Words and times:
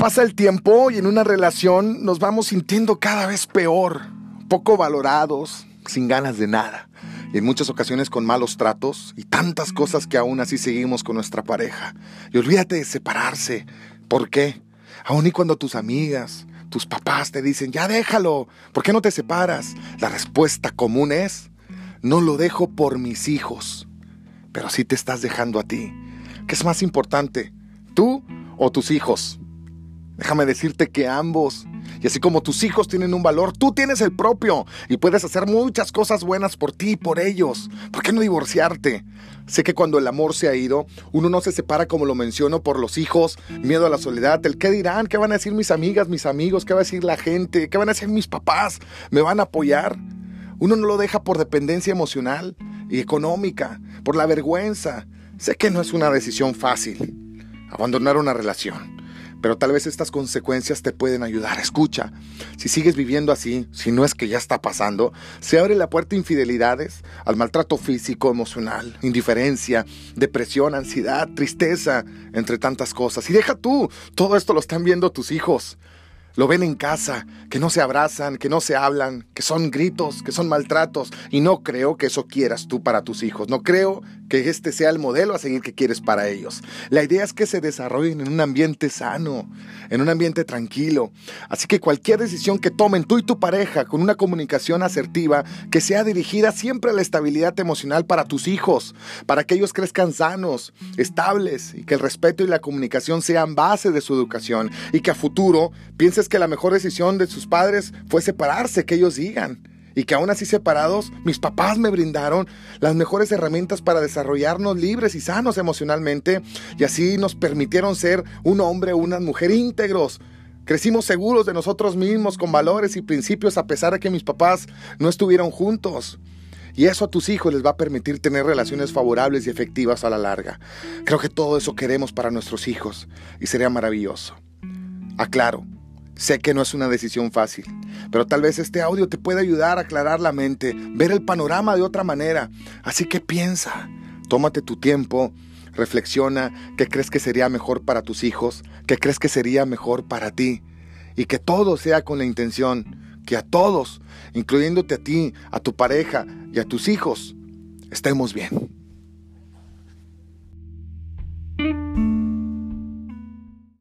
Pasa 0.00 0.22
el 0.22 0.34
tiempo 0.34 0.90
y 0.90 0.96
en 0.96 1.04
una 1.04 1.24
relación 1.24 2.06
nos 2.06 2.20
vamos 2.20 2.46
sintiendo 2.46 2.98
cada 2.98 3.26
vez 3.26 3.46
peor, 3.46 4.00
poco 4.48 4.78
valorados, 4.78 5.66
sin 5.84 6.08
ganas 6.08 6.38
de 6.38 6.46
nada. 6.46 6.88
Y 7.34 7.36
en 7.36 7.44
muchas 7.44 7.68
ocasiones 7.68 8.08
con 8.08 8.24
malos 8.24 8.56
tratos 8.56 9.12
y 9.14 9.24
tantas 9.24 9.74
cosas 9.74 10.06
que 10.06 10.16
aún 10.16 10.40
así 10.40 10.56
seguimos 10.56 11.04
con 11.04 11.16
nuestra 11.16 11.44
pareja. 11.44 11.94
Y 12.32 12.38
olvídate 12.38 12.76
de 12.76 12.86
separarse. 12.86 13.66
¿Por 14.08 14.30
qué? 14.30 14.62
Aún 15.04 15.26
y 15.26 15.32
cuando 15.32 15.58
tus 15.58 15.74
amigas, 15.74 16.46
tus 16.70 16.86
papás 16.86 17.30
te 17.30 17.42
dicen, 17.42 17.70
ya 17.70 17.86
déjalo, 17.86 18.48
¿por 18.72 18.82
qué 18.82 18.94
no 18.94 19.02
te 19.02 19.10
separas? 19.10 19.74
La 19.98 20.08
respuesta 20.08 20.70
común 20.70 21.12
es, 21.12 21.50
no 22.00 22.22
lo 22.22 22.38
dejo 22.38 22.70
por 22.70 22.98
mis 22.98 23.28
hijos, 23.28 23.86
pero 24.50 24.70
sí 24.70 24.86
te 24.86 24.94
estás 24.94 25.20
dejando 25.20 25.60
a 25.60 25.64
ti. 25.64 25.92
¿Qué 26.48 26.54
es 26.54 26.64
más 26.64 26.80
importante, 26.80 27.52
tú 27.92 28.24
o 28.56 28.72
tus 28.72 28.90
hijos? 28.92 29.40
Déjame 30.20 30.44
decirte 30.44 30.90
que 30.90 31.08
ambos, 31.08 31.66
y 32.02 32.06
así 32.06 32.20
como 32.20 32.42
tus 32.42 32.62
hijos 32.62 32.86
tienen 32.88 33.14
un 33.14 33.22
valor, 33.22 33.56
tú 33.56 33.72
tienes 33.72 34.02
el 34.02 34.14
propio 34.14 34.66
y 34.90 34.98
puedes 34.98 35.24
hacer 35.24 35.46
muchas 35.46 35.92
cosas 35.92 36.24
buenas 36.24 36.58
por 36.58 36.72
ti 36.72 36.90
y 36.90 36.96
por 36.96 37.18
ellos. 37.18 37.70
¿Por 37.90 38.02
qué 38.02 38.12
no 38.12 38.20
divorciarte? 38.20 39.02
Sé 39.46 39.62
que 39.62 39.72
cuando 39.72 39.96
el 39.96 40.06
amor 40.06 40.34
se 40.34 40.50
ha 40.50 40.54
ido, 40.54 40.84
uno 41.12 41.30
no 41.30 41.40
se 41.40 41.52
separa 41.52 41.86
como 41.86 42.04
lo 42.04 42.14
menciono 42.14 42.62
por 42.62 42.78
los 42.78 42.98
hijos, 42.98 43.38
miedo 43.62 43.86
a 43.86 43.88
la 43.88 43.96
soledad, 43.96 44.44
el 44.44 44.58
qué 44.58 44.70
dirán, 44.70 45.06
qué 45.06 45.16
van 45.16 45.32
a 45.32 45.36
decir 45.36 45.54
mis 45.54 45.70
amigas, 45.70 46.10
mis 46.10 46.26
amigos, 46.26 46.66
qué 46.66 46.74
va 46.74 46.80
a 46.80 46.84
decir 46.84 47.02
la 47.02 47.16
gente, 47.16 47.70
qué 47.70 47.78
van 47.78 47.88
a 47.88 47.94
decir 47.94 48.08
mis 48.08 48.28
papás, 48.28 48.78
me 49.10 49.22
van 49.22 49.40
a 49.40 49.44
apoyar. 49.44 49.96
Uno 50.58 50.76
no 50.76 50.86
lo 50.86 50.98
deja 50.98 51.24
por 51.24 51.38
dependencia 51.38 51.92
emocional 51.92 52.58
y 52.90 53.00
económica, 53.00 53.80
por 54.04 54.16
la 54.16 54.26
vergüenza. 54.26 55.06
Sé 55.38 55.54
que 55.54 55.70
no 55.70 55.80
es 55.80 55.94
una 55.94 56.10
decisión 56.10 56.54
fácil 56.54 57.16
abandonar 57.70 58.18
una 58.18 58.34
relación 58.34 58.99
pero 59.40 59.56
tal 59.56 59.72
vez 59.72 59.86
estas 59.86 60.10
consecuencias 60.10 60.82
te 60.82 60.92
pueden 60.92 61.22
ayudar. 61.22 61.58
Escucha, 61.58 62.12
si 62.56 62.68
sigues 62.68 62.96
viviendo 62.96 63.32
así, 63.32 63.66
si 63.72 63.92
no 63.92 64.04
es 64.04 64.14
que 64.14 64.28
ya 64.28 64.38
está 64.38 64.60
pasando, 64.60 65.12
se 65.40 65.58
abre 65.58 65.74
la 65.74 65.90
puerta 65.90 66.14
a 66.14 66.18
infidelidades, 66.18 67.02
al 67.24 67.36
maltrato 67.36 67.76
físico, 67.76 68.30
emocional, 68.30 68.96
indiferencia, 69.02 69.84
depresión, 70.14 70.74
ansiedad, 70.74 71.28
tristeza, 71.34 72.04
entre 72.32 72.58
tantas 72.58 72.94
cosas. 72.94 73.28
Y 73.30 73.32
deja 73.32 73.54
tú, 73.54 73.90
todo 74.14 74.36
esto 74.36 74.52
lo 74.52 74.60
están 74.60 74.84
viendo 74.84 75.10
tus 75.10 75.30
hijos. 75.32 75.78
Lo 76.36 76.46
ven 76.46 76.62
en 76.62 76.74
casa, 76.74 77.26
que 77.50 77.58
no 77.58 77.70
se 77.70 77.80
abrazan, 77.80 78.36
que 78.36 78.48
no 78.48 78.60
se 78.60 78.76
hablan, 78.76 79.26
que 79.34 79.42
son 79.42 79.70
gritos, 79.70 80.22
que 80.22 80.32
son 80.32 80.48
maltratos. 80.48 81.10
Y 81.30 81.40
no 81.40 81.62
creo 81.62 81.96
que 81.96 82.06
eso 82.06 82.26
quieras 82.26 82.68
tú 82.68 82.82
para 82.82 83.02
tus 83.02 83.22
hijos. 83.22 83.48
No 83.48 83.62
creo 83.62 84.02
que 84.30 84.48
este 84.48 84.70
sea 84.70 84.90
el 84.90 84.98
modelo 85.00 85.34
a 85.34 85.38
seguir 85.38 85.60
que 85.60 85.74
quieres 85.74 86.00
para 86.00 86.28
ellos. 86.28 86.62
La 86.88 87.02
idea 87.02 87.24
es 87.24 87.32
que 87.32 87.46
se 87.46 87.60
desarrollen 87.60 88.20
en 88.20 88.28
un 88.28 88.40
ambiente 88.40 88.88
sano, 88.88 89.50
en 89.90 90.00
un 90.00 90.08
ambiente 90.08 90.44
tranquilo. 90.44 91.12
Así 91.48 91.66
que 91.66 91.80
cualquier 91.80 92.20
decisión 92.20 92.58
que 92.58 92.70
tomen 92.70 93.04
tú 93.04 93.18
y 93.18 93.24
tu 93.24 93.40
pareja 93.40 93.84
con 93.84 94.00
una 94.00 94.14
comunicación 94.14 94.84
asertiva 94.84 95.44
que 95.70 95.80
sea 95.80 96.04
dirigida 96.04 96.52
siempre 96.52 96.92
a 96.92 96.94
la 96.94 97.02
estabilidad 97.02 97.58
emocional 97.58 98.06
para 98.06 98.24
tus 98.24 98.46
hijos, 98.46 98.94
para 99.26 99.42
que 99.42 99.56
ellos 99.56 99.72
crezcan 99.72 100.12
sanos, 100.12 100.72
estables 100.96 101.74
y 101.74 101.82
que 101.82 101.94
el 101.94 102.00
respeto 102.00 102.44
y 102.44 102.46
la 102.46 102.60
comunicación 102.60 103.22
sean 103.22 103.56
base 103.56 103.90
de 103.90 104.00
su 104.00 104.14
educación 104.14 104.70
y 104.92 105.00
que 105.00 105.10
a 105.10 105.14
futuro 105.16 105.72
pienses 106.20 106.28
que 106.28 106.38
la 106.38 106.48
mejor 106.48 106.74
decisión 106.74 107.16
de 107.16 107.26
sus 107.26 107.46
padres 107.46 107.94
fue 108.06 108.20
separarse, 108.20 108.84
que 108.84 108.96
ellos 108.96 109.14
digan 109.14 109.62
y 109.94 110.04
que 110.04 110.14
aún 110.14 110.28
así 110.28 110.44
separados, 110.44 111.10
mis 111.24 111.38
papás 111.38 111.78
me 111.78 111.88
brindaron 111.88 112.46
las 112.78 112.94
mejores 112.94 113.32
herramientas 113.32 113.80
para 113.80 114.02
desarrollarnos 114.02 114.76
libres 114.76 115.14
y 115.14 115.20
sanos 115.22 115.56
emocionalmente 115.56 116.42
y 116.78 116.84
así 116.84 117.16
nos 117.16 117.34
permitieron 117.34 117.96
ser 117.96 118.22
un 118.44 118.60
hombre 118.60 118.92
o 118.92 118.98
una 118.98 119.18
mujer 119.18 119.50
íntegros. 119.50 120.20
Crecimos 120.66 121.06
seguros 121.06 121.46
de 121.46 121.54
nosotros 121.54 121.96
mismos, 121.96 122.36
con 122.36 122.52
valores 122.52 122.96
y 122.96 123.02
principios 123.02 123.56
a 123.56 123.66
pesar 123.66 123.94
de 123.94 123.98
que 123.98 124.10
mis 124.10 124.22
papás 124.22 124.66
no 124.98 125.08
estuvieron 125.08 125.50
juntos. 125.50 126.20
Y 126.74 126.84
eso 126.84 127.06
a 127.06 127.10
tus 127.10 127.30
hijos 127.30 127.54
les 127.54 127.64
va 127.64 127.70
a 127.70 127.76
permitir 127.78 128.20
tener 128.20 128.44
relaciones 128.44 128.92
favorables 128.92 129.46
y 129.46 129.50
efectivas 129.50 130.04
a 130.04 130.10
la 130.10 130.18
larga. 130.18 130.60
Creo 131.06 131.18
que 131.18 131.30
todo 131.30 131.56
eso 131.56 131.74
queremos 131.74 132.12
para 132.12 132.30
nuestros 132.30 132.68
hijos 132.68 133.08
y 133.40 133.46
sería 133.46 133.70
maravilloso. 133.70 134.36
Aclaro, 135.20 135.66
Sé 136.20 136.38
que 136.38 136.52
no 136.52 136.60
es 136.60 136.74
una 136.74 136.90
decisión 136.90 137.32
fácil, 137.32 137.64
pero 138.12 138.26
tal 138.26 138.42
vez 138.42 138.58
este 138.58 138.82
audio 138.82 139.08
te 139.08 139.16
pueda 139.16 139.40
ayudar 139.40 139.78
a 139.78 139.80
aclarar 139.80 140.20
la 140.20 140.32
mente, 140.32 140.76
ver 140.76 141.12
el 141.12 141.22
panorama 141.22 141.74
de 141.76 141.80
otra 141.80 142.04
manera. 142.04 142.50
Así 142.82 143.06
que 143.06 143.20
piensa, 143.20 143.88
tómate 144.28 144.60
tu 144.60 144.76
tiempo, 144.76 145.32
reflexiona 145.72 146.52
qué 146.76 146.88
crees 146.88 147.08
que 147.08 147.20
sería 147.20 147.48
mejor 147.48 147.86
para 147.86 148.02
tus 148.02 148.22
hijos, 148.22 148.64
qué 148.86 148.98
crees 148.98 149.18
que 149.18 149.30
sería 149.30 149.64
mejor 149.64 150.08
para 150.08 150.30
ti, 150.30 150.62
y 151.16 151.24
que 151.24 151.38
todo 151.38 151.78
sea 151.78 152.02
con 152.02 152.18
la 152.18 152.26
intención 152.26 153.22
que 153.24 153.38
a 153.38 153.42
todos, 153.42 154.02
incluyéndote 154.34 154.96
a 154.96 154.98
ti, 154.98 155.32
a 155.50 155.58
tu 155.58 155.74
pareja 155.74 156.26
y 156.52 156.58
a 156.58 156.64
tus 156.66 156.88
hijos, 156.88 157.34
estemos 157.90 158.34
bien. 158.34 158.69